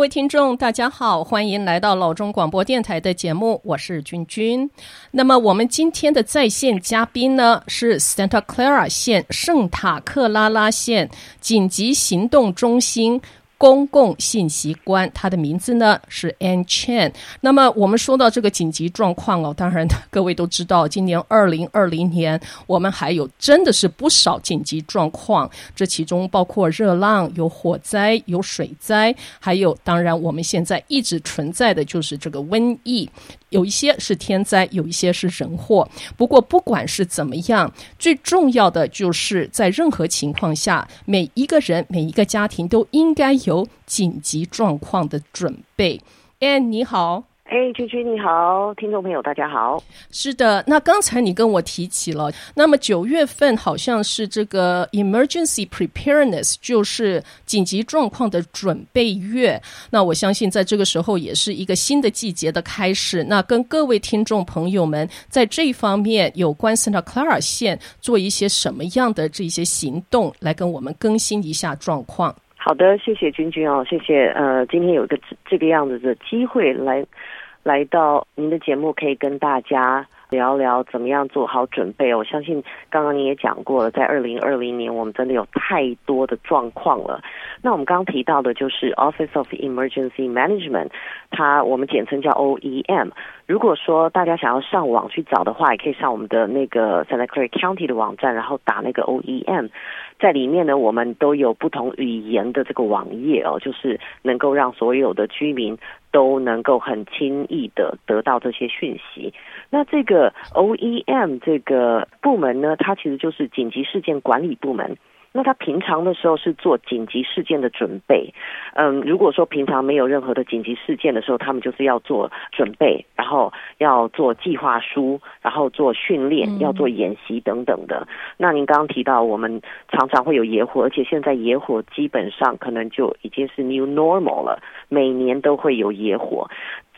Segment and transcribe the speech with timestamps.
[0.00, 4.70] 各位听众，大家好，欢迎来到老中广播电台的节目，我是君君。
[5.10, 11.06] 那么我们今天的在线嘉宾呢，是 Santa Clara 县圣塔克拉拉县
[11.42, 13.20] 紧急行动中心。
[13.60, 17.12] 公共信息官，他的名字呢是 Ann Chan。
[17.42, 33.10] 那么我们说到这个紧急状况哦，当然各位都知道，今年二零二零年我们还有真的是不少紧急状况，这其中包括热浪、有火灾、有水灾，还有当然我们现在一直存在的就是这个瘟疫。
[33.50, 35.88] 有一些是天灾，有一些是人祸。
[36.16, 46.00] 不过，不管是怎么样，最重要的就是在任何情况下，每一个人、每一个家庭都应该有紧急状况的准备。
[46.40, 47.29] 哎，你好。
[47.50, 49.82] 哎，君君你好，听众朋友大家好。
[50.12, 59.60] 是的，那刚才你跟我提起了，那么九月份好像是这个 emergency preparedness，就是紧急状况的准备月。
[59.90, 63.24] 那我相信在这个时候也是一个新的季节的开始。
[63.24, 72.32] 那跟各位听众朋友们在这一方面有关 Santa Clara 县做一些什么样的这些行动，来跟我们更新一下状况。
[72.54, 74.28] 好的，谢谢君君哦，谢谢。
[74.36, 77.04] 呃，今天有一个这个样子的机会来。
[77.62, 82.14] 来到您的节目，可以跟大家聊聊怎么样做好准备。
[82.14, 87.22] 我相信刚刚您也讲过了，在二零二零年，我们真的有太多的状况了。
[87.62, 90.90] 那我们刚刚提到的就是 Office of Emergency Management，
[91.30, 93.10] 它我们简称叫 OEM。
[93.46, 99.70] 如果说大家想要上网去找的话，也可以上我们的那个 Santa Clara County 的网站，然后打那个 OEM，
[100.18, 105.78] 在里面呢，我们都有不同语言的这个网页哦，就是能够让所有的居民。
[106.12, 109.32] 都能够很轻易的得到这些讯息。
[109.70, 114.96] 那这个 OEM 这个部门呢，它其实就是紧急事件管理部门。
[115.32, 118.34] 那他平常的时候是做紧急事件的准备，
[118.74, 128.08] 嗯，如果说平常没有任何的紧急事件的时候，他们就是要做准备，然后要做计划书，然后做训练，要做演习等等的。
[128.36, 136.48] 那您刚刚提到，我们常常会有野火，而且现在野火基本上可能就已经是 new normal 了，每年都会有野火。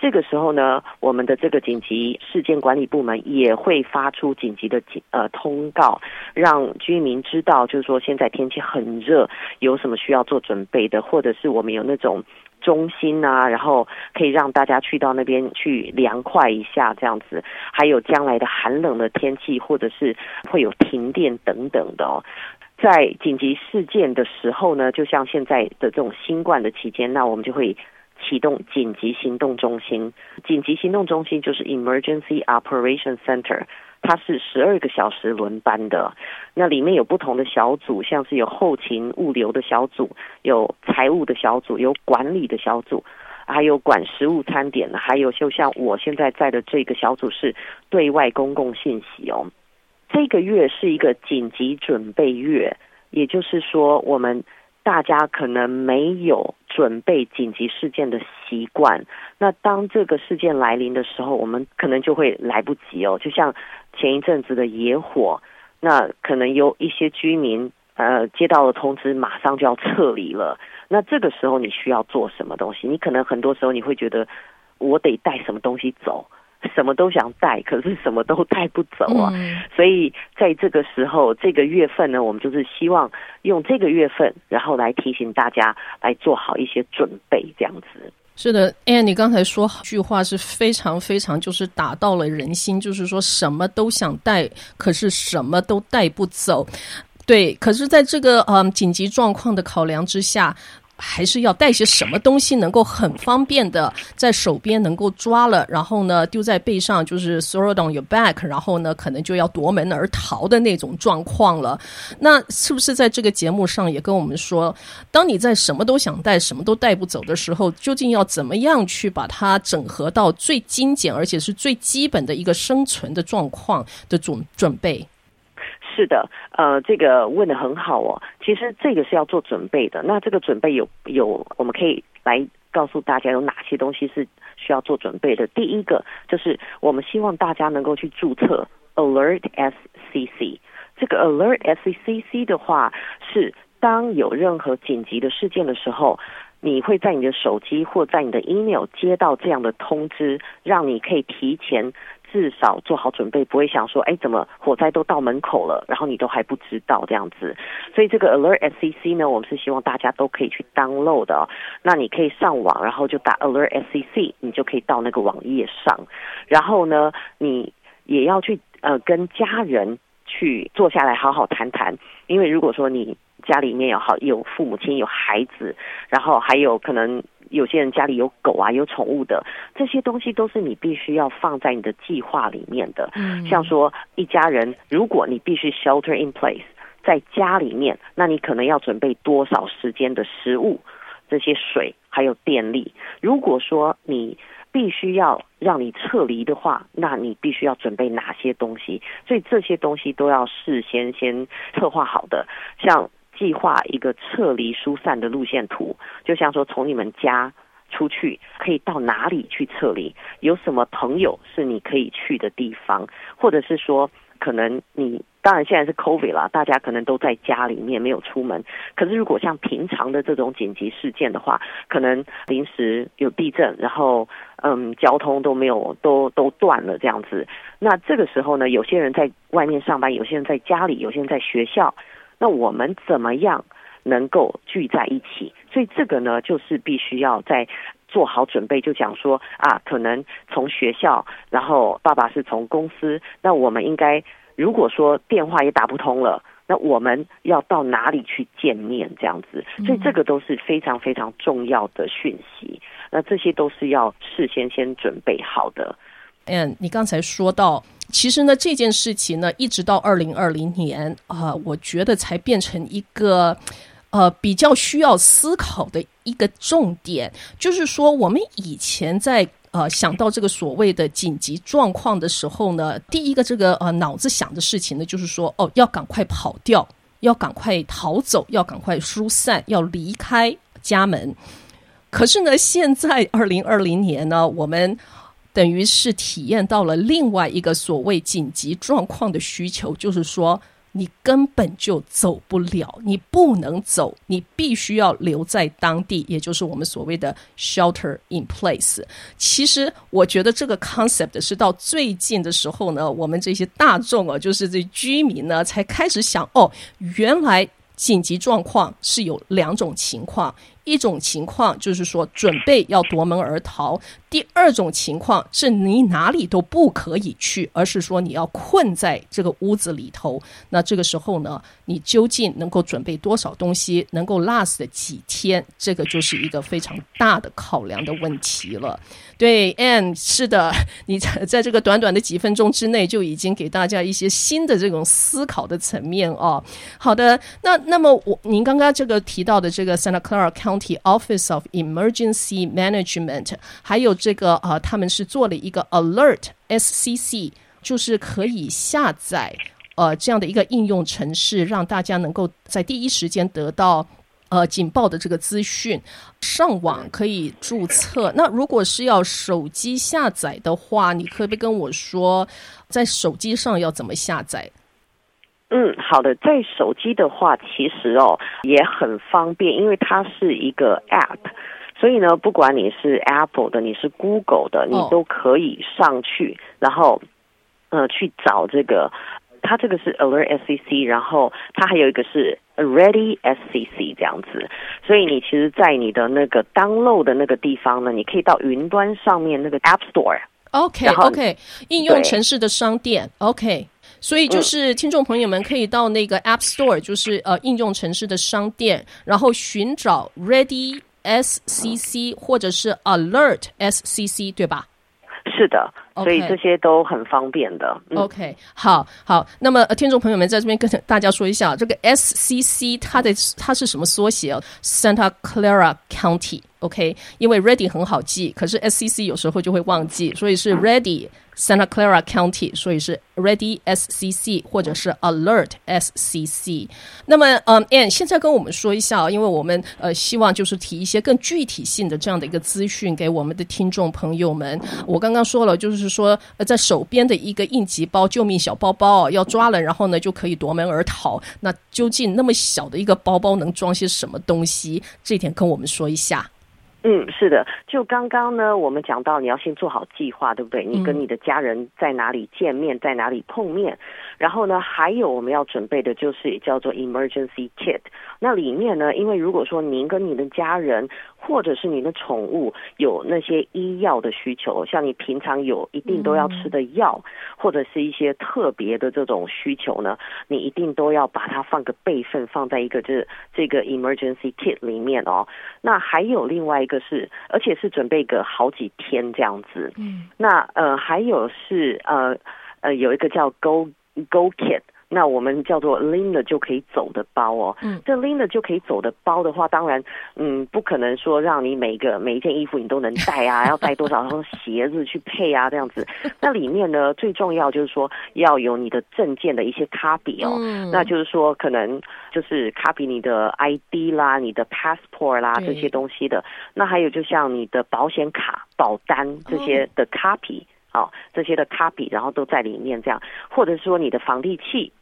[0.03, 4.83] 这个时候呢，我们的这个紧急事件管理部门也会发出紧急的
[5.13, 6.01] 呃通告，
[6.35, 9.31] 让居民知道，就是说现在天气很热，
[9.61, 12.25] 有什么需要做准备的，或者是我们有那种
[12.61, 17.45] 中心啊，然后可以让大家去到那边去凉快一下这样子。
[17.73, 20.17] 还有将来的寒冷的天气，或者是
[20.51, 22.25] 会有停电等等的哦。
[22.77, 27.77] 在紧急事件的时候呢，就像现在的这种新冠的期间，那我们就会。
[28.23, 30.13] 启动紧急行动中心，
[30.47, 33.65] 紧急行动中心就是 Emergency Operation Center，
[34.01, 36.15] 它是十二个小时轮班的。
[36.55, 43.05] 那里面有不同的小组，像是有后勤物流的小组，有财务的小组，有管理的小组，
[43.47, 47.55] 还有管食物餐点的，还有就像我现在在的这个小组是
[47.91, 49.47] 对外公共信息哦。
[50.09, 52.77] 这个月是一个紧急准备月，
[53.11, 54.45] 也就是说我们。
[54.85, 59.05] 大家可能没有准备紧急事件的习惯，
[59.39, 63.19] 那当这个事件来临的时候，我们可能就会来不及哦。
[63.21, 63.55] 就像
[63.95, 65.43] 前一阵子的野火，
[65.81, 70.59] 那可能有一些居民呃接到了通知，马上就要撤离了。
[70.89, 72.89] 那这个时候你需要做什么东西？
[72.89, 74.27] 你可能很多时候你会觉得，
[74.79, 76.27] 我得带什么东西走。
[76.75, 79.31] 什么都想带，可是什么都带不走啊！
[79.35, 79.57] 嗯。
[79.75, 83.11] 所以在这个时候，这个月份呢，我们就是希望
[83.43, 88.13] 用这个月份，然后来提醒大家来做好一些准备，这样子。
[88.37, 96.67] 是的，哎，你刚才说句话是非常非常，就是打到了人心，就是说什么都想带，可是什么都带不走。
[97.25, 100.55] 对，可是在这个嗯紧急状况的考量之下。
[101.05, 111.79] 还是要带些什么东西，能够很方便的在手边能够抓了，然后呢丢在背上，就是 throw it on your back，然后呢可能就要夺门而逃的那种状况了。
[112.21, 114.75] 那是不是在这个节目上也跟我们说，
[115.11, 125.05] 当你在什么都想带、什么都带不走的时候，究竟要怎么样去把它整合到最精简，而且是最基本的一个生存的状况的准准备？
[125.95, 128.23] 是的，呃，这个问得很好哦。
[128.43, 130.03] 其实这个是要做准备的。
[130.03, 135.47] 那这个准备有有，我们可以来告诉大家有哪些东西是需要做准备的。
[135.49, 140.59] 第一个就是我们希望大家能够去注册 Alert SCC。
[140.97, 142.93] 这个 Alert SCC 的话，
[143.33, 146.19] 是当有任何紧急的事件的时候，
[146.61, 151.93] 你会在你的手机或在你的 email 接到这样的通知，让你可以提前。
[152.33, 157.55] 至少做好准备，不会想说，哎，怎么火灾都到门口了，然后你都还不知道这样子。
[157.95, 161.47] 所以这个 Alert SCC 呢，我们是希望大家都可以去 download 的。
[161.83, 166.07] 那你可以上网，然后就打 Alert SCC，你就可以到那个网页上。
[166.49, 167.73] 然后呢，你
[168.05, 171.99] 也要去呃跟家人去坐下来好好谈谈，
[172.29, 175.77] 因为如果说你家里面有好有父母亲有孩子，
[176.09, 177.23] 然后还有可能。
[177.53, 179.45] 有些人家里有狗啊，有宠物的，
[179.75, 183.11] 这些东西都是你必须要放在你的计划里面的。
[183.15, 186.65] 嗯，像说一家人，如果你必须 shelter in place
[187.05, 190.81] 在家里面，那你可能要准备多少时间的食物，
[191.29, 192.93] 这些水还有电力。
[193.21, 194.39] 如果说你
[194.73, 199.03] 必须要让你撤离的话，那你必须要准备哪些东西？
[199.29, 202.47] 所以这些东西都要事先先策划好的，
[202.79, 203.11] 像。
[203.43, 207.53] 计划一个撤离疏散的路线图，就像说从你们家
[207.91, 214.09] 出去可以到哪里去撤离，有什么朋友是你可以去的地方，或者是说
[214.39, 218.63] 可能你当然现在是 COVID 啦，大家可能都在家里面没有出门。
[218.95, 224.29] 可是如果像平常的这种紧急事件的话，可能临时有地震，然后
[224.63, 227.45] 嗯交通都没有都都断了这样子，
[227.81, 231.93] 那这个时候呢，有些人在外面上班，有些人在家里，有些人在学校。
[232.43, 233.65] 那我们怎么样
[234.03, 235.55] 能够聚在一起？
[235.73, 237.69] 所以这个呢，就是必须要在
[238.09, 238.81] 做好准备。
[238.81, 244.25] 就讲说啊，可能从学校，然后爸爸是从公司，那我们应该
[244.57, 249.09] 如果说电话也打不通了，那我们要到哪里去见面？
[249.21, 252.83] 这样子，所以这个都是非常非常重要的讯息。
[253.13, 255.95] 那这些都是要事先先准备好的。
[256.47, 257.83] 嗯，你刚才说到。
[258.11, 263.57] 其实呢，这件事情呢，一直到二零二零年啊、我觉得才变成一个
[264.11, 267.33] 呃比较需要思考的一个重点。
[267.59, 276.87] 就是说，我们以前在呃想到这个所谓的紧急状况的时候呢，第一个这个呃脑子想的事情呢，就是说哦，要赶快跑掉，
[277.21, 281.35] 要赶快逃走，要赶快疏散，要离开家门。
[282.11, 284.99] 可是呢，现在二零二零年呢，我们。
[285.53, 290.61] 等于是体验到了另外一个所谓紧急状况的需求，就是说
[290.93, 299.03] 你根本就走不了，你不能走，你必须要留在当地，也就是我们所谓的 shelter in place。
[299.39, 306.71] 其实我觉得这个 concept 是到最近的时候呢，我们这些大众啊，就是这居民呢，才开始想哦，
[307.17, 310.55] 原来紧急状况是有两种情况。
[310.85, 313.97] 一种情况就是说，准备要夺门而逃；
[314.29, 320.43] 第二种情况是你哪里都不可以去，而是说你要困在这个屋子里头。
[320.71, 325.65] 那这个时候呢，你究竟能够准备多少东西，能够 last 几天？
[325.79, 328.99] 这个就是一个非常大的考量的问题了。
[329.39, 330.73] 对，Anne，是的，
[331.07, 336.63] 你在在这个短短的几分钟之内就已经给大家一些新的这种思考的层面哦。
[336.99, 340.51] 好的，那那么我您刚刚这个提到的这个 Santa Clara。
[340.81, 349.57] Office of Emergency Management，还有这个呃，他们是做了一个 Alert SCC，就是可以下载
[349.97, 354.07] 呃这样的一个应用程式，让大家能够在第一时间得到
[354.49, 356.01] 呃警报的这个资讯。
[356.41, 358.33] 上网可以注册。
[358.35, 362.47] 那如果是要手机下载的话，你可不可以跟我说，
[362.89, 364.71] 在手机上要怎么下载？
[365.75, 371.39] 嗯，好的，在手机的话，其实哦也很方便，因为它是一个 App，
[371.99, 377.23] 所以呢，不管你是 Apple 的，你是 Google 的，你都可以上去，哦、然后
[377.89, 379.11] 呃去找这个，
[379.63, 384.69] 它这个是 Alert SCC，然后它还有一个是 Ready SCC 这样子，
[385.07, 391.57] 所以你其实，在你的那个 download 的那个地方呢，你可以到云端上面那个 App Store，OK OK，
[391.89, 393.87] 应用城市的商店，OK。
[394.23, 404.87] 所以就是听众朋友们可以到那个 App Store，就是呃应用城市的商店，然后寻找 Ready SCC 或者是 Alert SCC，对吧？
[405.45, 408.01] 是的，所以这些都很方便的。
[408.15, 416.61] OK，好，好，那么、呃、听众朋友们在这边跟大家说一下，这个 SCC 它的它是什么缩写？Santa Clara County。
[416.81, 426.89] OK，因为 Ready 很好记，可是 SCC 有时候就会忘记，所以是 Ready Santa Clara County，所以是 Ready SCC 或者是 Alert SCC。
[427.25, 434.81] 那么，嗯，Anne 现在跟我们说一下，因为我们呃希望就是提一些更具体性的这样的一个资讯给我们的听众朋友们。
[435.07, 441.41] 我刚刚说了，就是说呃在手边的一个应急包、救命小包包要抓了，然后呢就可以夺门而逃。
[441.61, 445.03] 那究竟那么小的一个包包能装些什么东西？
[445.23, 446.49] 这一点跟我们说一下。
[447.05, 450.85] 嗯，是的，就刚刚呢，我们讲到你要先做好计划，对不对？
[450.85, 453.99] 你跟你的家人在哪里见面，在哪里碰面，
[454.43, 458.01] 然后呢，还有我们要准备的就是叫做 emergency kit。
[458.39, 467.21] 那里面呢，因为如果说您跟您的家人或者是您的宠物有那些医药的需求，像你平常有一定都要吃的药，
[467.57, 475.49] 或者是一些特别的这种需求呢，你一定都要把它放个备份，放在一个这这个 emergency kit 里面哦。
[475.81, 476.93] 那还有另外一个。
[476.93, 479.91] 个是，而且是准备个好几天这样子。
[479.97, 482.37] 嗯，那呃，还有是呃
[482.83, 483.89] 呃，有一个叫 Go
[484.31, 484.83] Go Kit。
[485.15, 490.03] 那我们叫做拎了就可以走的包哦，嗯，这拎了就可以走的包的话，当然，
[490.37, 496.07] 嗯，不可能说让你每个每一件衣服你都能带啊， 要带多少双鞋子去配啊，这样子。
[496.41, 502.01] 那里面呢，最重要就是说要有你的证件的一些 copy 哦，嗯，那就是说可能
[502.33, 506.43] 就是 copy 你的 ID 啦、你的 passport 啦这些东西的。
[506.73, 510.63] 那还有就像你的保险卡、保单这些的 copy，
[510.95, 514.93] 哦，这些的 copy，然后都在里面这样，或者说你的防地器。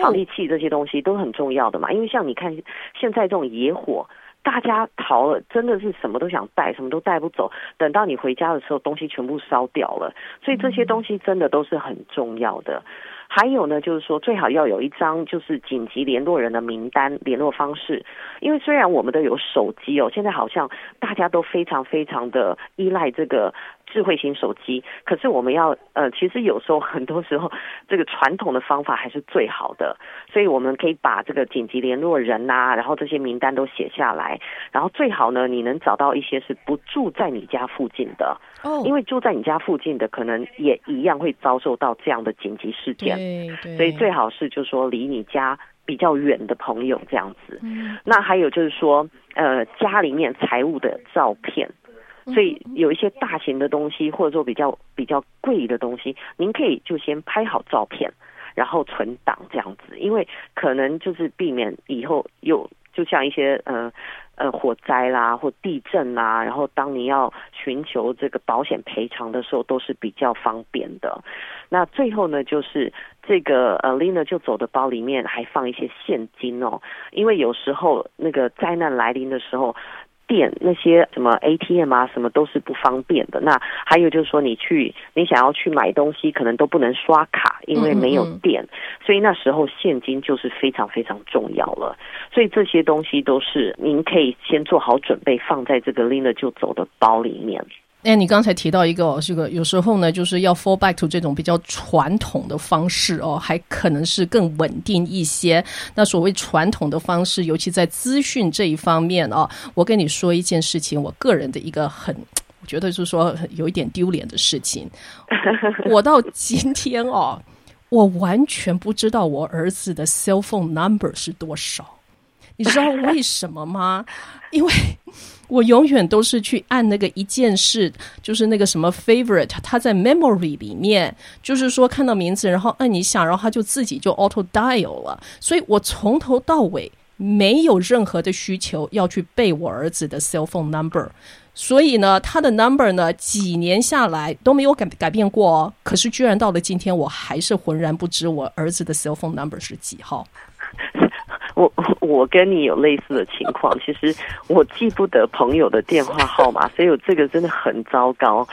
[0.00, 2.56] 防地器这些东西都很重要的嘛，因为像你看
[2.94, 4.06] 现在这种野火，
[4.40, 7.50] 大家逃了，真的是什么都想带，什么都带不走。
[7.76, 12.84] 等到你回家的时候，东西全部烧掉了，所以这些东西真的都是很重要的。
[13.26, 18.04] 还有呢，就是说最好要有一张就是紧急联络人的名单、联络方式，
[18.40, 20.70] 因为虽然我们都有手机哦，现在好像
[21.00, 23.52] 大家都非常非常的依赖这个。
[23.92, 27.50] 智慧型手机，可是我们要呃，其实有时候很多时候，
[27.88, 29.96] 这个传统的方法还是最好的，
[30.32, 34.40] 所以我们可以把这个紧急联络人呐、啊，然后这些名单都写下来，
[34.72, 43.18] 然后最好呢，你能找到一些是不住在你家附近的哦，因为住在你家附近的可能也一样会遭受到这样的紧急事件，
[43.76, 47.58] 所以最好是就是说离你家比较远的朋友这样子。
[47.62, 51.68] 嗯，那还有就是说，呃，家里面财务的照片。
[52.26, 58.12] 所以有一些大型的东西，或者说比较比较贵的东西，您可以就先拍好照片，
[58.54, 63.90] 然后存档这样子，因为可能就是避免以后有就像一些呃
[64.36, 71.22] 呃火灾啦或地震啦，然后当你要寻求这个保险赔偿的时候，都是比较方便的。
[71.68, 76.80] 那最后呢，就是这个呃 Lina 就走的包里面还放一些现金哦，
[77.12, 79.74] 因为有时候那个灾难来临的时候。
[80.30, 83.40] 店那些什么 ATM 啊，什么都是不方便的。
[83.40, 88.64] 那还有就是说，你去你想要去买东西，可能都不能刷卡，因为没有电。
[89.04, 91.98] 所以那时候现金就是非常非常重要了。
[92.32, 97.66] 所以这些东西都是您可以先做好准备，放在这个拎了就走的包里面。
[98.02, 105.62] 哎，你刚才提到一个哦，这个有时候呢，就是要 fall back to 这种比较传统的方式哦，还可能是更稳定一些。
[105.94, 112.16] 那所谓传统的方式，尤其在资讯这一方面哦，我跟你说一件事情，我个人的一个很，
[112.62, 114.88] 我觉得就是说有一点丢脸的事情。
[115.90, 117.38] 我到今天哦，
[117.90, 121.99] 我完全不知道我儿子的 cell phone number 是多少。
[122.60, 124.04] 你知道为什么吗？
[124.52, 124.72] 因为。
[125.48, 131.12] 我永远都是去按那个一件事，就是那个什么 favorite，它在 memory 里面，
[131.42, 135.20] 就是说看到名字，然后按一下，然后它就自己就 auto dial 了。
[135.40, 141.08] 所以我从头到尾没有任何的需求要去背我儿子的 cell phone number。
[141.52, 145.74] 所以呢，他的 number 呢，几年下来都没有改改变过哦。
[145.82, 150.24] 可是居然到了今天，我还是浑然不知我儿子的 cell phone number 是几号。
[151.60, 154.14] 我 我跟你有类似的情况，其实
[154.48, 158.46] 我记不得朋友的电话号码，所以我这个真的很糟糕。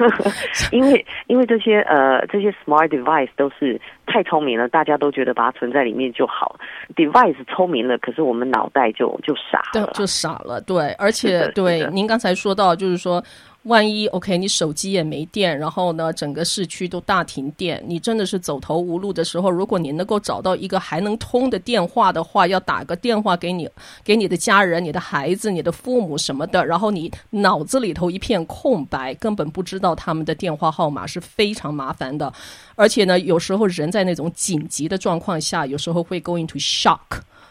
[0.70, 6.56] 因为因为这些呃这些 smart device 都是太聪明了，大家都觉得把它存在里面就好。
[6.94, 10.60] device 聪明了，可是我们脑袋就就傻了，就傻了。
[10.60, 13.22] 对，而且对您刚才说到，就是说。
[13.64, 23.66] 万一 OK，你手机也没电，然后呢，整个市区都大停电，你真的是走投无路的时候，如果你能够找到一个还能通的电话的话，要打个电话给你，
[24.04, 32.30] 给你的家人、你的孩子、你的父母什么的，然后你脑子里头一片空白，根本不知道他们的电话号码是非常麻烦的。
[32.76, 36.98] 而且呢，有时候人在那种紧急的状况下，有时候会 going to shock。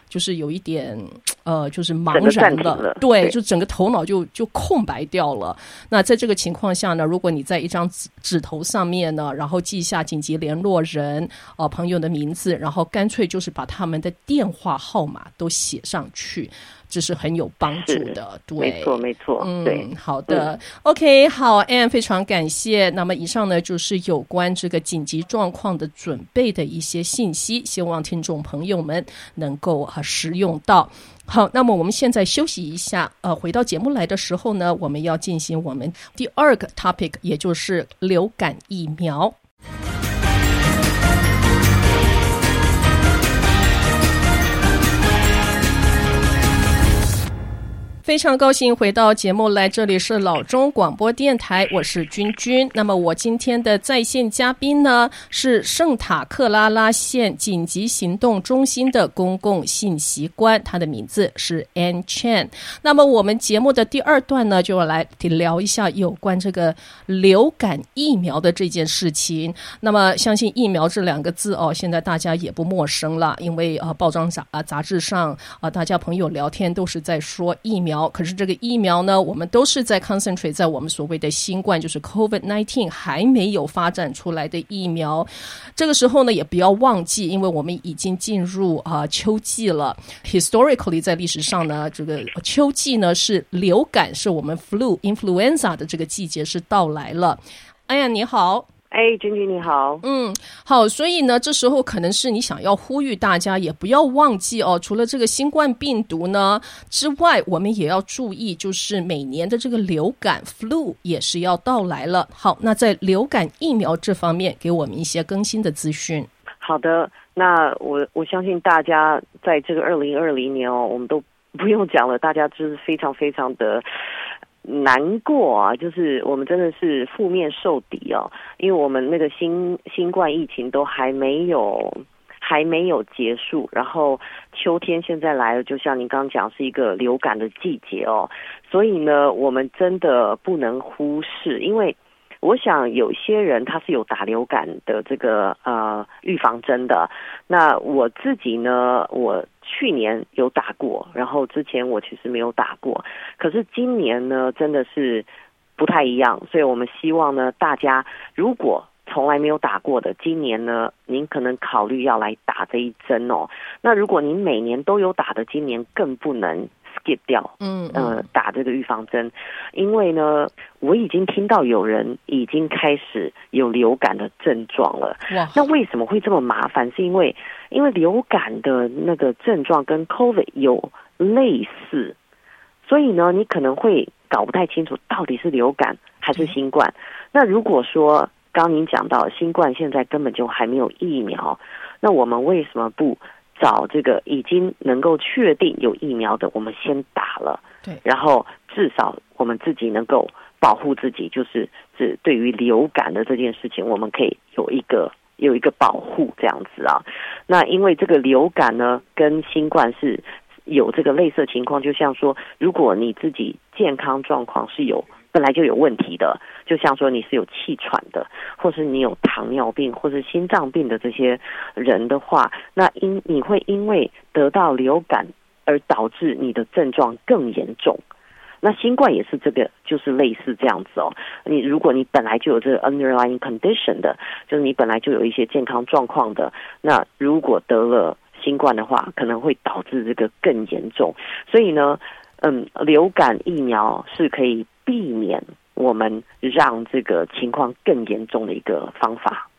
[0.10, 0.96] 就是有一点，
[1.44, 5.56] 呃，就是茫然了，了对，对，就整个头脑就就空白掉了。
[5.90, 16.50] 那在这个情况下呢，如果你在一张纸纸头上面呢，然后记下紧急联络人，呃，朋友的名字，然后干脆就是把他们的电话号码都写上去。
[16.94, 18.40] 这是很有帮助的。
[18.46, 19.42] 对，没错，没错。
[19.44, 20.54] 嗯，对，好的。
[20.54, 22.92] 嗯、OK，好，Ann，非常感谢。
[22.92, 30.88] 那么以上呢，就是有关这个紧急状况的准备的一些信息，希望听众朋友们能够啊使用到。
[31.26, 39.34] 好，那么我们现在休息一下，呃，回到节目来的时候呢，我们要进行我们第二个 topic，也就是流感疫苗。
[48.03, 52.69] 非常高兴回到节目来，这里是老中广播电台，我是君君。
[52.74, 62.50] 那么我今天的在线嘉宾呢，是圣塔克拉拉县紧急行动中心的公共信息官，他的名字是 Ann Chan。
[62.81, 69.55] 那么我们节目的第二段呢，就要来聊一下有关这个流感疫苗的这件事情。
[69.79, 77.93] 那么相信疫苗这两个字哦，现在大家也不陌生了，因为啊，报章杂啊杂志上啊，大家朋友聊天都是在说疫苗。
[77.94, 85.26] 苗可是这个疫苗呢，我们都是在 concentrate 在我们所谓的新冠，就是 COVID-19 还没有发展出来的疫苗。
[85.76, 89.96] 这个时候呢，也不要忘记，因为我们已经进入啊、秋季了。
[90.26, 97.40] Historically，在历史上呢，这个秋季呢是流感，是我们 flu influenza 的这个季节是到来了。
[97.86, 98.73] 哎呀，你好。
[98.94, 100.32] 哎，君君你好，嗯，
[100.64, 112.28] 好，所以呢，这时候可能是你想要呼吁大家，也不要忘记哦，除了这个新冠病毒呢之外，我们也要注意，就是每年的这个流感 flu 也是要到来了。
[112.32, 116.24] 好，那在流感疫苗这方面，给我们一些更新的资讯。
[116.60, 121.20] 好的，那我我相信大家在这个二零二零年哦，我们都
[121.58, 123.82] 不用讲了，大家就是非常非常的。
[124.63, 131.91] 难过啊，就是我们真的是负面受敌哦，因为我们那个新新冠疫情都还没有
[132.39, 134.20] 还没有结束，然后
[134.53, 138.29] 秋天现在来了，就像您刚刚讲是一个流感的季节哦，
[138.72, 141.96] 所以呢，我们真的不能忽视，因为
[142.39, 147.10] 我想有些人他是有打流感的这个呃预防针的，
[147.48, 149.46] 那我自己呢，我。
[149.63, 153.03] 去年有打过，然后之前我其实没有打过，
[153.38, 155.25] 可是今年呢，真的是
[155.75, 158.05] 不太一样，所以我们希望呢，大家
[158.36, 163.50] 如果从来没有打过的，今年呢，您可能考虑要来打这一针哦。
[163.82, 166.68] 那如果您每年都有打的，今年更不能。
[166.96, 169.32] Skip 掉，嗯，呃，打这个预防针，
[169.72, 170.48] 因为呢，
[170.79, 175.18] 我已经听到有人已经开始有流感的症状了。
[175.36, 176.92] 哇，那为什么会这么麻烦？
[176.96, 177.36] 是因为
[177.70, 182.16] 因为流感的那个症状跟 COVID 有类似，
[182.88, 186.94] 所以呢，你可能会搞不太清楚到底是流感还是新冠。
[187.32, 191.60] 那如果说刚刚您讲到新冠现在根本就还没有疫苗，
[192.00, 193.18] 那我们为什么不？
[193.59, 200.27] 找这个已经能够确定有疫苗的，我们先打了，对，然后至少我们自己能够
[200.59, 207.03] 保护自己，就是是对于流感的这件事情，我们可以有一个有一个保护这样子啊。
[207.48, 210.24] 那因为这个流感呢，跟新冠是
[210.66, 215.05] 有这个类似情况，就像说，如果你自己健康状况是有。
[215.33, 221.39] 本来就有问题的，就像说你是有气喘的，或是你有糖尿病或是心脏病的这些
[221.74, 225.25] 人的话，那因你会因为得到流感
[225.65, 227.98] 而导致你的症状更严重。
[228.61, 231.11] 那新冠也是这个，就是类似这样子哦。
[231.46, 234.15] 你如果你本来就有这个 underlying condition 的，
[234.48, 241.15] 就是你本来就有一些健康状况的，那如果得了新冠的话，可能会导致这个更严重。
[241.50, 242.00] 所以呢，
[242.41, 244.67] 嗯，流感疫苗是可以。
[244.85, 245.43] 避免
[245.74, 249.50] 我们让这个情况更严重的一个方法。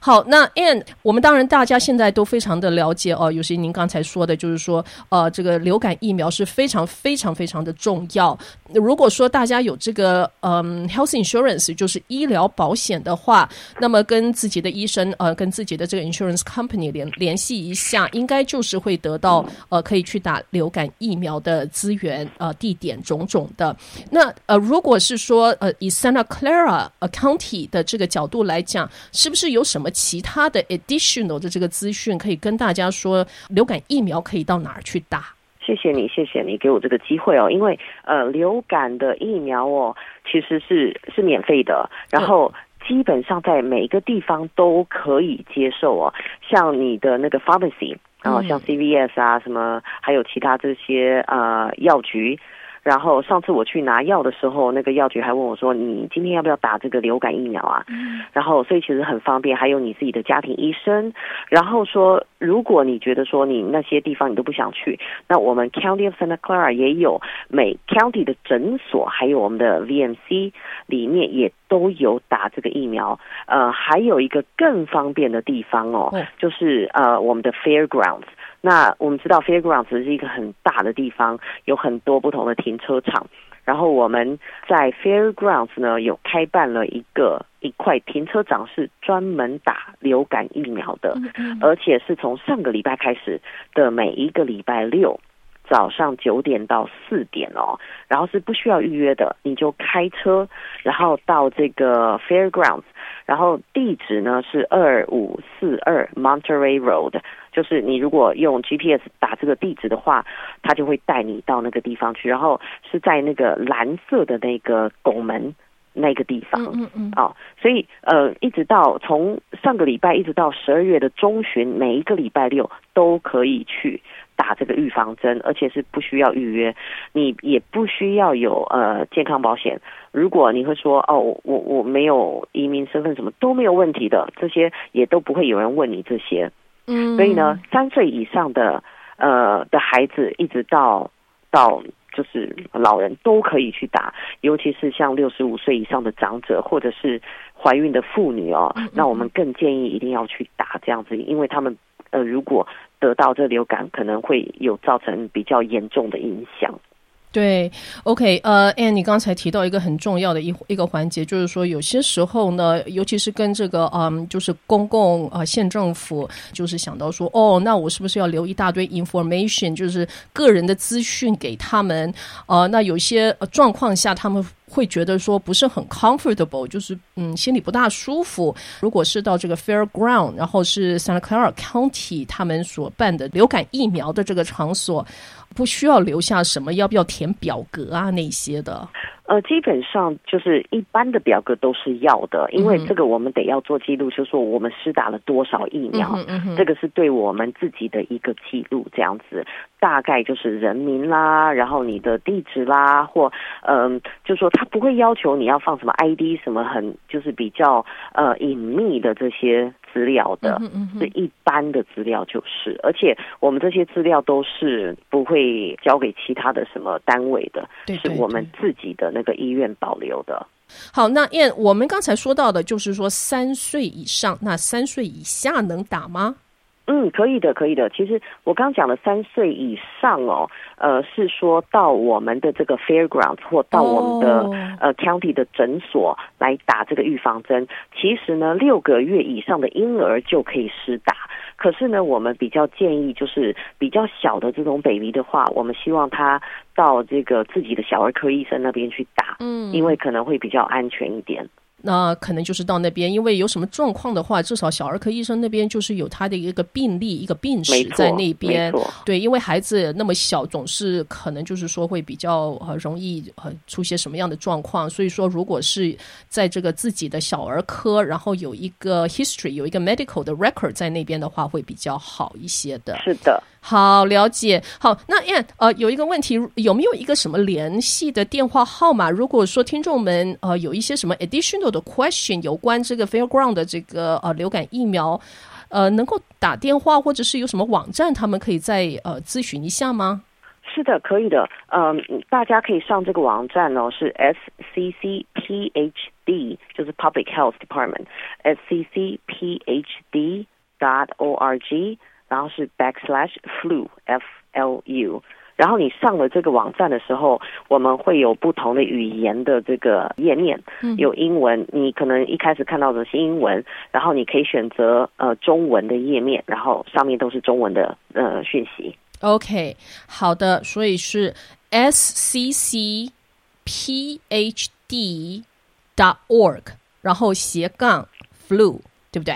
[0.00, 8.36] 好，那 And 我们当然大家现在都非常的了解哦，尤其您刚才说的，就是说，呃，这个流感疫苗是非常非常非常的重要。
[8.74, 13.48] 如果说大家有这个嗯 health insurance，就是医疗保险的话，
[13.80, 23.74] 那么跟自己的医生呃，跟自己的这个 insurance company 联联系一下，应该就是会得到呃可以去打流感疫苗的资源呃地点种种的。
[24.10, 35.34] 那呃，如果是说呃以 Santa Clara County 的这个角度来讲，是不是有什么其他的 additional 的这个资讯可以跟大家说，流感疫苗可以到哪儿去打？
[35.64, 37.48] 谢谢你，谢谢你给我这个机会哦。
[37.48, 39.94] 因为呃，流感的疫苗哦，
[40.30, 42.52] 其实是是免费的，然后
[42.86, 46.12] 基本上在每个地方都可以接受哦。
[46.50, 52.38] 像你的那个 pharmacy，然后像 CVS 啊什么，还有其他这些呃药局。
[52.82, 61.12] 然后上次我去拿药的时候，那个药局还问我说：“你今天要不要打这个流感疫苗啊？”嗯、然后所以其实很方便，还有你自己的家庭医生。
[61.48, 70.52] 然后说，如果你觉得说你那些地方你都不想去，那我们 County of Santa Clara 也有每 County 的诊所，还有我们的 VMC
[70.86, 73.20] 里面也都有打这个疫苗。
[73.46, 78.26] 呃，还有一个更方便的地方哦，嗯、就是呃我们的 Fairgrounds。
[78.64, 83.26] 那我们知道 Fairgrounds 是一个很大的地方，有很多不同的停车场。
[83.64, 91.16] 然后我们在 Fairgrounds 呢有开办了一个一块停车场，是专门打流感疫苗的，
[91.60, 93.40] 而且是从上个礼拜开始
[93.74, 95.20] 的每一个礼拜六
[95.68, 100.48] 早上九点到四点哦，然后是不需要预约的，你就开车
[100.82, 102.82] 然后到这个 Fairgrounds。
[103.24, 107.20] 然后地址呢是二五四二 Monterey Road，
[107.52, 110.24] 就是你如果用 GPS 打这个地址的话，
[110.62, 112.28] 它就会带你到那个地方去。
[112.28, 112.60] 然后
[112.90, 115.54] 是在那个蓝色的那个拱门
[115.92, 124.00] 那个地方，嗯嗯，哦，所以呃，一直到从上个礼拜一直到十二月的中旬，每一个礼拜六都可以去。
[124.34, 126.74] 打这个预防针，而且是不需要预约，
[127.12, 129.78] 你也不需要有呃健康保险。
[130.10, 136.50] 如果你会说哦，我我没有移民身份，什么都没有问题的，这些也都不会有人问你这些。
[136.86, 138.82] 嗯，所以呢，三岁以上的
[139.16, 141.10] 呃的孩子，一直到
[141.50, 147.20] 到就是老人都可以去打，尤其是像六十五岁以上的长者或者是
[147.54, 151.76] 怀孕的妇女哦，那我们更建议一定要去打这样子，因为他们
[152.10, 152.66] 呃如果。
[153.02, 156.78] 得到这流感可能会有造成比较严重的影响。
[157.32, 157.72] 对
[158.04, 172.12] ，OK，呃，Anne，你刚才提到一个很重要的一一个环节，就是说有些时候呢，尤其是跟这个嗯，就是公共啊、呃，县政府，就是想到说，哦，那我是不是要留一大堆 information，就是个人的资讯给他们？
[172.46, 174.44] 呃，那有些状况下他们。
[174.74, 178.56] 会觉得说不是很 comfortable，就是嗯心里不大舒服。
[178.80, 185.06] 如果是到这个 Fairground，然后是 Santa Clara County 他们所办的流感疫苗的这个场所，
[185.54, 188.88] 不需要留下什么，要不要填表格啊那些的？
[189.26, 199.46] 呃，基本上就是一般的表格都是要的，因为这个我们得要做记录，就是说我们施打了多少疫苗，嗯嗯、这个是对我们自己的一个记录，这样子
[199.78, 209.72] 大概就是人名啦，然后你的地址啦，或嗯、呃，就是说他不会要求你要放什么 ID，什么很就是比较呃隐秘的这些。
[209.92, 210.60] 资料的，
[210.98, 220.46] 是一般的资料，就是，而且我们这些资料都是不会交给其他的什么单位的，对对对，是我们自己的那个医院保留的。
[220.92, 226.34] 好，那 Anne，我们刚才说到的，就是说三岁以上，那三岁以下能打吗？
[226.86, 227.88] 嗯，可以的，可以的。
[227.90, 234.54] 其实我刚讲的三岁以上哦，呃，是说到我们的这个 Fairgrounds 或到我们的、oh.
[234.80, 237.68] 呃 County 的诊所来打这个预防针。
[237.94, 241.14] 其实呢，六个月以上的婴儿就可以施打。
[241.56, 246.42] 可是呢，我们比较建议就是比较小的这种 baby 的话，我们希望他
[246.74, 251.48] 到这个自己的小儿科医生那边去打，嗯，因为可能会比较安全一点。
[251.84, 258.72] 那可能就是到那边，因为有什么状况的话，至少小儿科医生那边就是有他的一个病例、一个病史在那边。
[259.04, 264.88] 对，因为孩子那么小，总是可能就是说会比较呃容易呃出些什么样的状况。
[264.88, 265.96] 所以说，如果是
[266.28, 272.96] 在这个自己的小儿科，然后有一个 history，有一个 medical 的 record 在那边的话，会比较好一些的。
[272.98, 273.42] 是的。
[273.64, 274.60] 好，了解。
[274.80, 275.14] 好，那
[275.56, 279.08] 呃，有一个问题，有没有一个什么联系的电话号码？
[279.08, 285.18] 如果说听众们呃有一些什么 additional 的 question 有关这个 Fairground 的这个呃流感疫苗，
[285.68, 290.22] 呃，能够打电话或者是有什么网站，他们可以再呃咨询一下吗？
[290.74, 291.48] 是的，可以的。
[291.68, 294.12] 嗯，大家可以上这个网站哦，是
[294.74, 300.46] SCCPHD，就是 Public Health Department，SCCPHD
[300.80, 301.98] dot org。
[302.32, 305.22] 然后是 backslash flu f l u，
[305.54, 310.58] 然后你上了这个网站的时候，我们会有不同的语言的这个页面，
[310.96, 318.96] 有英文，你可能一开始看到的是英文，然后你可以选择呃中文的页面，然后上面都是中文的呃讯息。
[319.20, 319.76] OK，
[320.08, 321.34] 好的，所以是
[321.68, 323.12] s c c
[323.66, 325.44] p h d
[325.94, 326.62] dot org，
[327.02, 328.08] 然后斜杠
[328.48, 329.34] flu，对不对？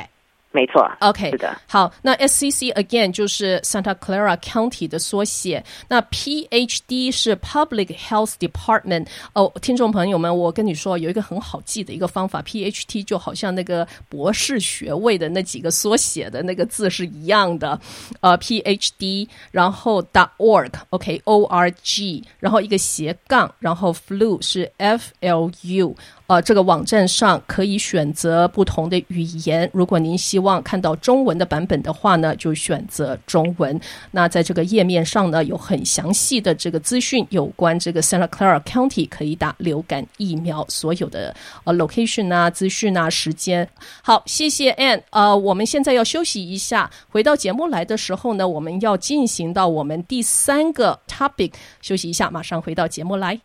[0.57, 1.55] 没错，OK，是的。
[1.67, 5.63] 好，那 SCC again 就是 Santa Clara County 的缩写。
[5.87, 9.07] 那 PhD 是 Public Health Department。
[9.35, 17.79] 哦，听众朋友们，我跟你说，有一个很好记的一个方法，PhD 就好像那个博士学位的那几个缩写的那个字是一样的。
[18.23, 25.95] 呃，PhD，然后 dot org，OK，O-R-G，然后一个斜杠，然后 flu 是 F-L-U。
[26.27, 29.69] 呃，这个网站上可以选择不同的语言。
[29.73, 33.81] 如果您希望看到中文的版本的话呢，就选择中文。
[34.11, 41.35] 那在这个页面上呢，有很详细的这个资讯，有关这个 Santa Clara County 可以打流感疫苗所有的
[41.65, 43.69] 呃 location 啊、资讯啊、时间。
[44.03, 45.01] 好，谢谢 Ann。
[45.11, 51.53] 呃，我们现在要休息一下，回到节目来的时候呢，我们要进行到我们第三个 topic。
[51.81, 53.41] 休息一下，马上回到节目来。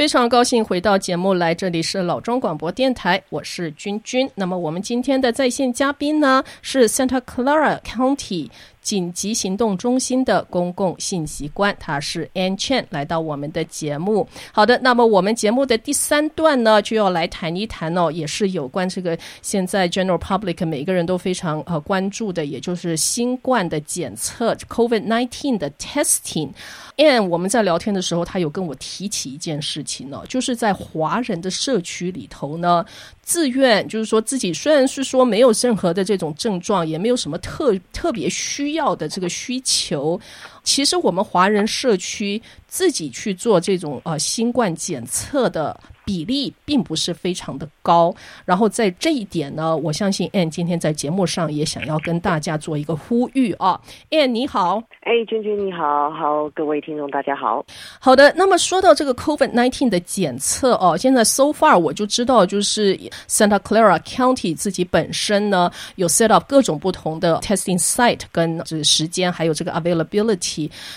[0.00, 4.26] 非常高兴回到节目来，这里是老庄广播电台，我是君君。
[4.34, 8.48] 那么我们今天的在线嘉宾呢，是 Santa Clara County。
[8.82, 14.26] 紧急行动中心的公共信息官，他是 An Chen，来到我们的节目。
[14.52, 26.50] 好的，那么我们节目的第三段呢，就要来谈一谈哦，也是有关这个现在 General Public 每个人都非常呃关注的，也就是新冠的检测 COVID-19 的 testing。
[26.96, 32.84] Ann，我们在聊天的时候，他有跟我提起一件事情呢，就是在华人的社区里头呢。
[33.22, 40.20] 自愿就是说自己虽然是说没有任何的这种症状，也没有什么特特别需需要的这个需求，
[40.62, 45.78] 其实我们华人社区自己去做这种呃新冠检测的。
[46.02, 48.12] 比例并不是非常的高，
[48.44, 57.64] 然后在这一点呢，我相信 Anne 今天在节目上也想要跟大家做一个呼吁啊 Anne 你好，哎，君君你好，好，各位听众大家好，
[58.00, 68.22] 好的，那么说到这个 COVID nineteen 的检测哦，现在 so far 我就知道就是 Santa Clara County 自己本身呢有 set up 各种不同的 testing site
[68.32, 70.49] 跟这个时间还有这个 availability，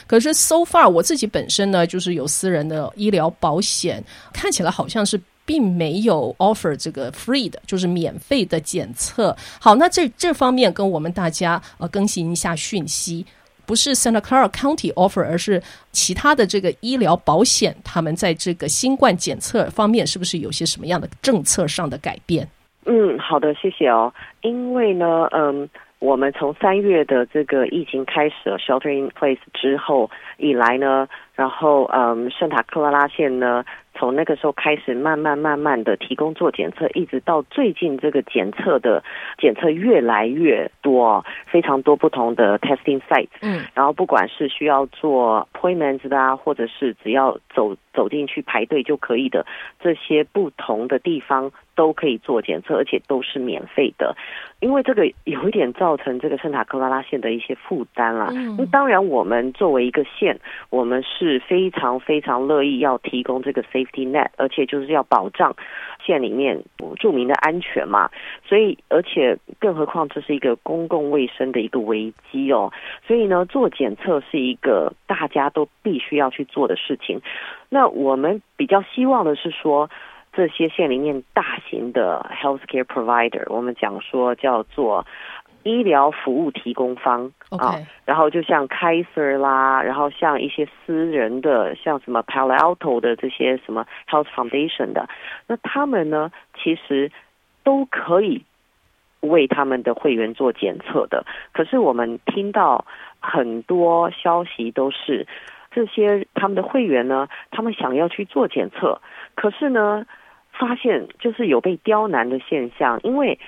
[0.07, 5.05] 可是 so far 我自己本身呢就是有私人的医疗保险，看起来好像。
[5.05, 9.35] 是并没有 offer 这个 free 的，就是免费的检测。
[9.59, 13.25] 好，那这这方面跟我们大家呃更新一下讯息，
[13.65, 15.61] 不是 Santa Clara County offer，而是
[15.91, 22.47] 其他的这个医疗保险，他们在这个新冠检测方面是不是有些什么样的政策上的改变？
[22.85, 24.13] 嗯，好的，谢谢哦。
[24.43, 25.67] 因为呢，嗯，
[26.03, 33.63] 我们从三月的这个疫情开始了 shelter in place 之后以来呢，然后嗯，圣塔克拉拉县呢。
[33.95, 39.03] 从那个时候开始，慢慢慢慢的提供做检测，一直到最近这个检测的
[39.37, 43.29] 检测越来越多，非常多不同的 testing sites。
[43.43, 49.45] 嗯，然后不管是需要做 appointments 的啊，或者是只要走走进去排队就可以的，
[49.79, 54.15] 这些不同的地方都可以做检测，而且都是免费的。
[54.60, 58.29] 因为这个有一点造成这个圣塔克拉拉县的一些负担啦。
[58.32, 65.53] 嗯，那当然，我们作为一个县，我们是非常非常乐意要提供这个 safety net，而且就是要保障
[66.05, 66.63] 县里面
[66.99, 68.09] 著名的安全嘛。
[68.45, 72.71] 所以，而且更何况这是一个公共卫生的一个危机哦。
[73.07, 77.21] 所以呢，做检测是一个大家都必须要去做的事情。
[77.69, 79.89] 那我们比较希望的是说。
[80.35, 85.05] 这些县里面大型的 healthcare provider，我们讲说叫做
[85.63, 95.08] 医疗服务提供方啊.然后就像 Kaiser 啦，然后像一些私人的，像什么 Palo Alto 的这些什么 Health Foundation 的，
[95.47, 97.12] 那他们呢，其实
[97.63, 98.43] 都可以
[99.21, 101.26] 为他们的会员做检测的。
[101.52, 102.86] 可是我们听到
[103.19, 105.26] 很多消息都是
[105.71, 109.02] 这些他们的会员呢，他们想要去做检测，
[109.36, 110.06] 可是呢。
[110.56, 113.39] 发现就是有被刁难的现象，因为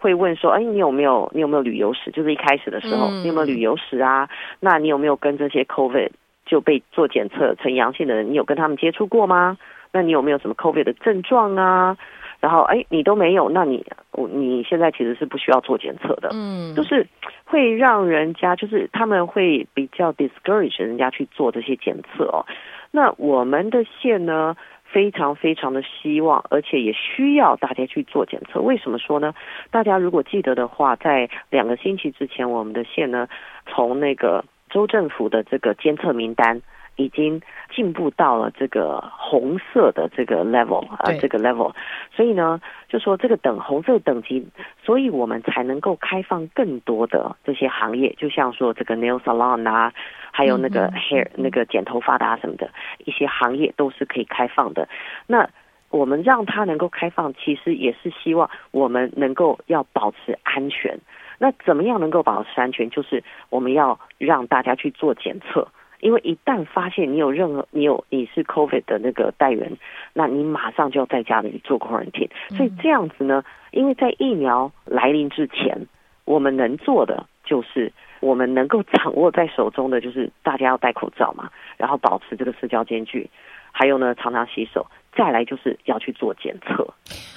[0.00, 2.10] 会问说：“哎，你有没有你有没有旅游史？
[2.10, 4.28] 就是一开始的时候，嗯、你有没有旅游史啊？
[4.58, 6.10] 那你有没有跟这些 COVID
[6.46, 9.58] 就被做检测呈阳性的人，你有跟他们接触过吗？
[9.92, 11.96] 那你有没有什么 COVID 的症状啊？
[12.40, 16.30] 然后，哎，你都没有，那你我你现在其实是不需要做检测的。
[16.32, 17.06] 嗯，就是
[17.44, 22.46] 会让人家就是他们会比较 discourage 人家去做这些检测哦。
[22.90, 24.56] 那我们的县呢？
[24.92, 28.60] 非常非常的希望，而且也需要大家去做检测。
[28.60, 29.34] 为什么说呢？
[29.70, 33.28] 大家如果记得的话，在两个星期之前，我们的县呢，
[33.66, 36.60] 从那个州政府的这个监测名单
[37.00, 37.40] 已经
[37.74, 41.72] 进步到了这个红色的这个 level 啊，这个 level，
[42.14, 44.46] 所以呢，就说这个等红色等级，
[44.84, 49.92] 所以我们才能够开放更多的这些行业，就像说这个 nail salon 啊，
[50.30, 52.70] 还有那个 hair 那个剪头发的啊什么的
[53.06, 54.86] 一些行业都是可以开放的。
[55.26, 55.48] 那
[55.88, 60.98] 我们让它能够开放，其实也是希望我们能够要保持安全。
[61.38, 62.90] 那怎么样能够保持安全？
[62.90, 65.66] 就是我们要让大家去做检测，
[66.00, 69.76] 因为一旦发现你有任何你有你是 COVID 的那个带源，
[70.12, 72.30] 那你马上就要在家里做 quarantine。
[72.56, 75.86] 所以这样子呢，因为在疫苗来临之前，
[76.24, 83.28] 我们能做的就是我们能够掌握在手中的就是大家要戴口罩嘛，然后保持这个社交间距，
[83.72, 84.86] 还有呢，常常洗手。
[85.12, 86.86] 再来就是要去做检测，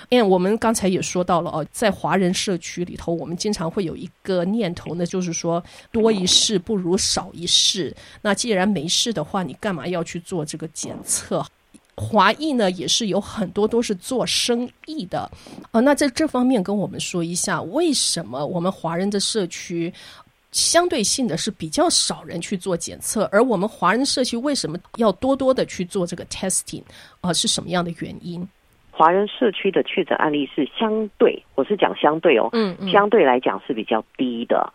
[0.07, 7.93] 因为我们刚才也说到了哦，在华人社区里头，我们经常会有一个念头呢，就是说多一事不如少一事。
[8.21, 11.43] 那既然没事的话，你干嘛要去做这个检测？
[11.95, 15.29] 华裔呢也是有很多都是做生意的，
[15.71, 19.91] 呃，那在这方面跟我们说一下，为什么我们华人的社区？
[20.53, 26.83] 相对性的是比较少人去做检测，而我们华人社区为什么要多多的去做这个 testing
[27.19, 27.33] 啊、呃？
[27.33, 28.47] 是什么样的原因？
[28.91, 34.71] 华人社区的确诊案例是相对，我是讲相对哦，嗯，嗯，相对来讲是比较低的，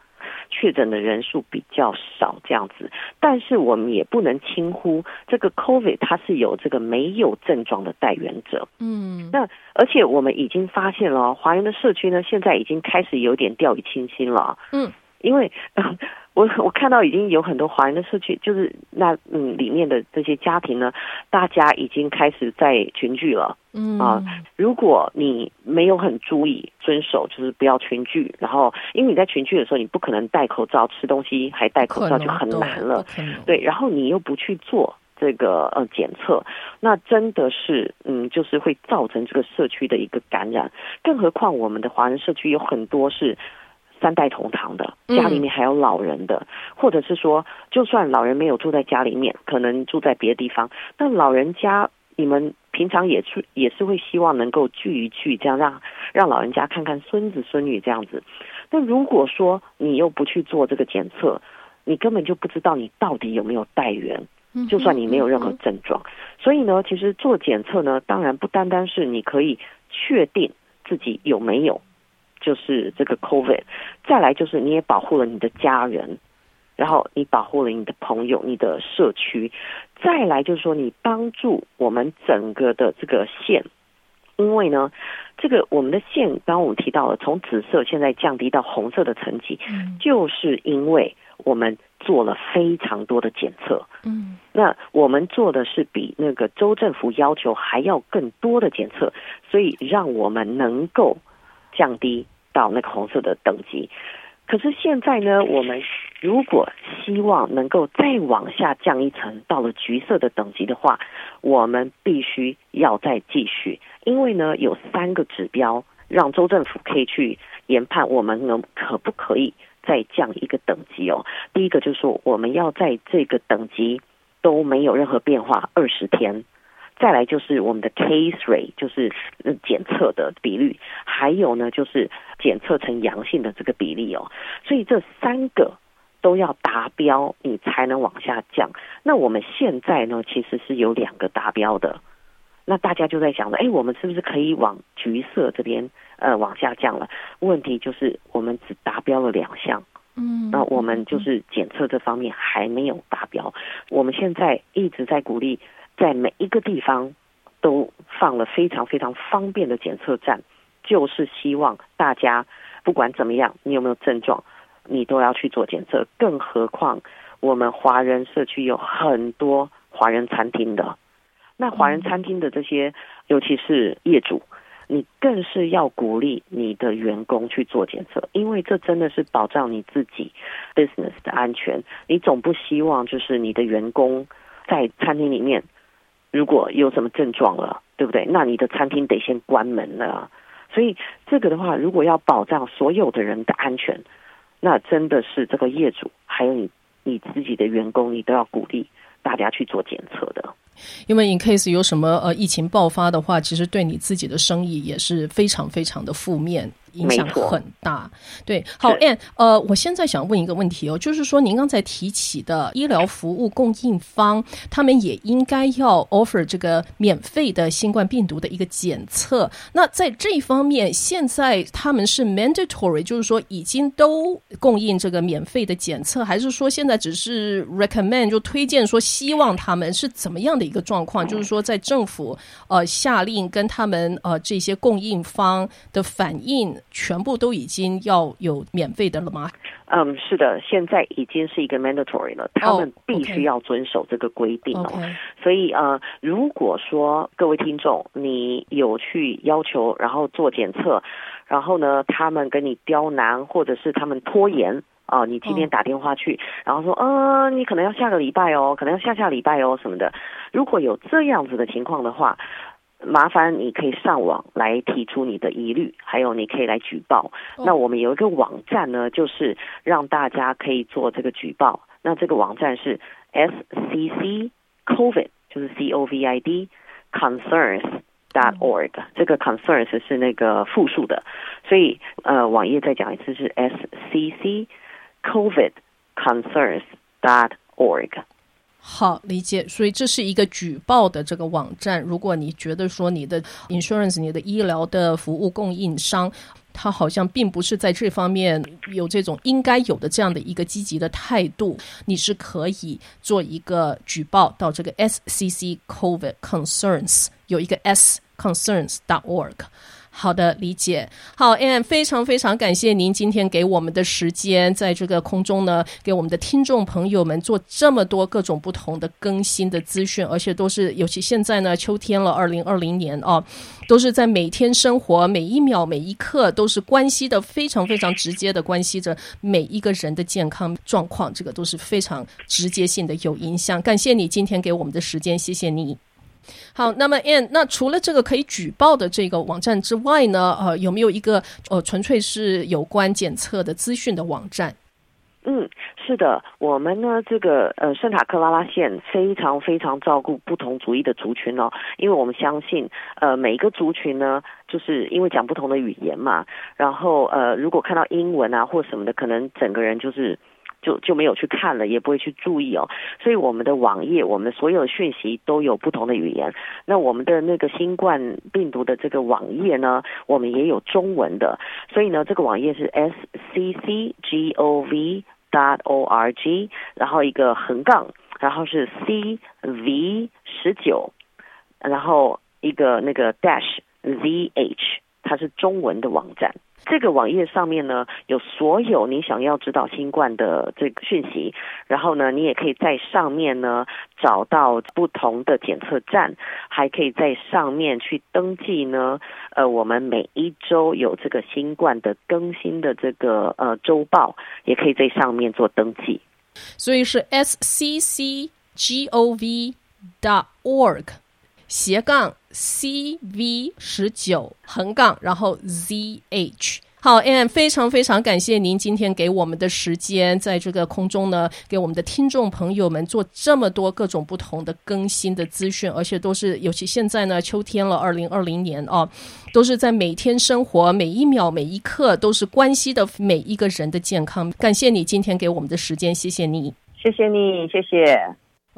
[0.51, 2.91] 确诊的人数比较少这样子。
[3.21, 14.91] 但是我们也不能轻忽这个 COVID，它是有这个没有症状的带原者，嗯，那而且我们已经发现了华人的社区呢，现在已经开始有点掉以轻心了，嗯。
[15.21, 15.51] 因为，
[16.35, 20.93] 我我看到已经有很多华人的社区，就是那嗯里面的这些家庭呢，
[21.31, 23.57] 大家已经开始在群聚了。
[23.75, 24.23] 嗯啊，
[24.57, 33.05] 如果你没有很注意遵守，就是不要群聚，然后因为你在群聚的时候，你不可能戴口罩吃东西还戴口罩就很难了。
[33.45, 36.45] 对，然后你又不去做这个呃检测，
[36.79, 40.71] 那真的是嗯就是会造成这个社区的一个感染。
[41.03, 43.37] 更何况我们的华人社区有很多是。
[44.01, 55.81] 三代同堂的，家里面还有老人的，嗯、或者是说，就算老人没有住在家里面，可能住在别的地方，但老人家你们平常也是也是会希望能够聚一聚，这样让
[56.13, 58.23] 让老人家看看孙子孙女这样子。
[58.71, 61.41] 那如果说你又不去做这个检测，
[61.85, 64.27] 你根本就不知道你到底有没有带源，
[64.69, 66.03] 就算你没有任何症状。
[66.39, 69.59] 所以呢，其实做检测呢，当然不单单是你可以
[69.91, 70.53] 确定
[70.85, 71.81] 自己有没有。
[72.41, 73.63] 就是这个 COVID，
[74.07, 76.19] 再来就是你也保护了你的家人，
[76.77, 79.51] 然后你保护了你的朋友、你的社区，
[80.03, 83.65] 再来就是说你帮助我们整个的这个县，
[84.37, 84.93] 因为呢，
[85.37, 99.13] 这个我们的县刚刚我们提到了从紫色现在降低到红色的层级，嗯，就是因为我们做了非常多的检测，嗯，那我们做的是比那个州政府要求还要更多的检测，
[99.51, 101.19] 所以让我们能够。
[101.79, 103.89] 降低到那个红色的等级，
[104.49, 105.81] 可是现在呢，我们
[106.21, 106.69] 如果
[107.05, 110.99] 希望能够再往下降一层，到了橘色的等级的话，
[111.41, 117.39] 我们必须要再继续，因为呢，有三个指标让州政府可以去
[117.69, 119.55] 研判我们能可不可以
[119.87, 121.25] 再降一个等级哦。
[121.55, 124.01] 第一个就是说，我们要在这个等级
[124.43, 126.45] 都没有任何变化二十天。
[126.99, 129.13] 再来就是我们的 case rate，就是
[129.63, 134.33] 检测的比率，还有呢就是检测成阳性的这个比例哦。
[134.65, 135.79] 所以这三个
[136.21, 138.71] 都要达标，你才能往下降。
[139.05, 142.01] 那我们现在呢，其实是有两个达标的。
[142.65, 147.09] 那大家就在想着，哎，我们是不是可以往橘色这边呃往下降了？
[147.39, 149.85] 问题就是我们只达标了两项，
[150.17, 153.55] 嗯，那我们就是检测这方面还没有达标。
[153.89, 155.61] 我们现在一直在鼓励。
[155.99, 157.13] 在每一个地方
[157.61, 160.43] 都放了非常非常方便的检测站，
[160.85, 162.47] 就是希望大家
[162.85, 164.45] 不管怎么样，你有没有症状，
[164.85, 166.07] 你都要去做检测。
[166.17, 167.01] 更何况
[167.41, 170.97] 我们华人社区有很多华人餐厅的，
[171.57, 172.95] 那华人餐厅的这些，
[173.27, 174.43] 尤其是业主，
[174.87, 180.33] 你更是要鼓励你的员工去做检测，因为这真的是保障你自己
[180.77, 181.83] business 的安全。
[182.07, 184.29] 你总不希望就是你的员工
[184.69, 185.65] 在餐厅里面。
[186.31, 188.27] 如果有什么症状了，对不对？
[188.27, 190.31] 那你的餐厅得先关门了。
[190.75, 193.99] 所以这个的话，如果要保障所有的人的安全，
[194.61, 196.69] 那真的是这个业主还有你
[197.05, 198.87] 你自己的员工，你都要鼓励
[199.23, 200.55] 大家去做检测的。
[201.07, 206.71] 因为 in case 有什么呃疫情爆发的话，其实对你自己的生意也是非常非常的负面。
[206.93, 208.11] 影响很大。
[208.45, 219.51] 对，好，Ann，呃，我现在想问一个问题哦，就是说您刚才提起的医疗服务供应方，他们也应该要 offer 这个免费的新冠病毒的一个检测。
[219.73, 231.27] 那在这一方面，现在他们是 mandatory，就是说已经都供应这个免费的检测，还是说现在只是 recommend 就推荐说希望他们是怎么样的一个状况？
[231.27, 232.37] 就是说在政府
[232.69, 236.75] 呃下令跟他们呃这些供应方的反应。
[236.91, 239.49] 全部都已经要有免费的了吗？
[239.91, 244.85] 嗯，是的，现在已经是一个 mandatory 了，他们必须要遵守这个规定哦。
[244.85, 245.15] Oh, okay.
[245.43, 251.03] 所以呃，如果说各位听众你有去要求，然后做检测，
[251.47, 256.41] 然后呢，他们跟你刁难，或者是他们拖延啊、呃，你今天打电话去，oh.
[256.67, 260.13] 然后说，嗯、呃，你可能要下个礼拜哦，可能要下下礼拜哦什么的，
[260.53, 262.37] 如果有这样子的情况的话。
[263.05, 267.31] 麻烦你可以上网来提出你的疑虑，还有你可以来举报。
[267.65, 271.81] 那我们有一个网站呢，就是让大家可以做这个举报。
[272.03, 273.01] 那这个网站是
[273.33, 274.51] S C C
[274.87, 276.69] COVID，就是 C O V I D
[277.13, 277.85] concerns
[278.33, 278.91] dot org。
[279.15, 281.23] 这个 concerns 是那个复数的，
[281.69, 283.75] 所以呃，网页再讲一次是 S
[284.13, 284.67] C C
[285.23, 285.73] COVID
[286.17, 286.83] concerns
[287.23, 288.11] dot org。
[288.91, 292.01] 好，理解，所以这是一个举报的这个网站。
[292.01, 296.33] 如果你觉得说你的 insurance、你的医疗的服务供应商，
[296.73, 301.77] 他好像并不是在这方面有这种应该有的这样的一个积极的态度，
[302.07, 309.55] 你是可以做一个举报到这个 SCC COVID Concerns，有一个 S Concerns dot org。
[310.11, 311.09] 好的，理解。
[311.37, 323.43] 好，Ann，非常非常感谢您今天给我们的时间，在这个空中呢，给我们的听众朋友们做这么多各种不同的更新的资讯，而且都是，尤其现在呢，秋天了，二零二零年哦，
[323.87, 333.81] 都是在每天生活每一秒每一刻都是关系的非常非常直接的关系着每一个人的健康状况，这个都是非常直接性的有影响。
[333.83, 335.97] 感谢你今天给我们的时间，谢谢你。
[336.75, 344.75] 好，那么 Ann，那除了这个可以举报的这个网站之外呢，呃，有没有一个呃纯粹是有关检测的资讯的网站？
[345.45, 345.69] 嗯，
[346.07, 352.89] 是的，我们呢这个呃圣塔克拉拉县非常非常照顾不同族裔的族群哦，因为我们相信
[353.21, 356.45] 呃每一个族群呢，就是因为讲不同的语言嘛，
[356.77, 360.39] 然后呃如果看到英文啊或什么的，可能整个人就是。
[360.81, 362.89] 就就没有去看了，也不会去注意哦。
[363.23, 366.55] 所以我们的网页，我们所有的讯息都有不同的语言。
[366.87, 371.59] 那我们的那个新冠病毒的这个网页呢，我们也有中文的。
[371.93, 373.15] 所以呢，这个网页是 s
[373.53, 378.09] c c g o v dot o r g，然后一个横杠，
[378.39, 381.13] 然后是 c v 十九，
[381.81, 386.55] 然后一个那个 dash z h，它是中文的网站。
[386.91, 391.55] 这个网页上面呢，有所有你想要知道新冠的这个讯息，
[391.87, 393.87] 然后呢，你也可以在上面呢
[394.21, 396.37] 找到不同的检测站，
[396.69, 399.21] 还可以在上面去登记呢。
[399.55, 406.21] 呃，我们每一周有这个新冠的更新的这个呃周报，也可以在上面做登记。
[406.77, 409.75] 所以是 s c c g o v
[410.21, 411.05] dot org
[411.67, 412.35] 斜杠。
[412.51, 416.81] C V 十九横杠，然后 Z H。
[417.01, 429.09] 好，Ann，非常非常感谢您今天给我们的时间，在这个空中呢，给我们的听众朋友们做这么多各种不同的更新的资讯，而且都是，尤其现在呢，秋天了，二零二零年哦，
[429.53, 434.51] 都是在每天生活每一秒每一刻都是关系的每一个人的健康。
[434.59, 438.48] 感谢你今天给我们的时间，谢谢你，谢谢你，谢谢。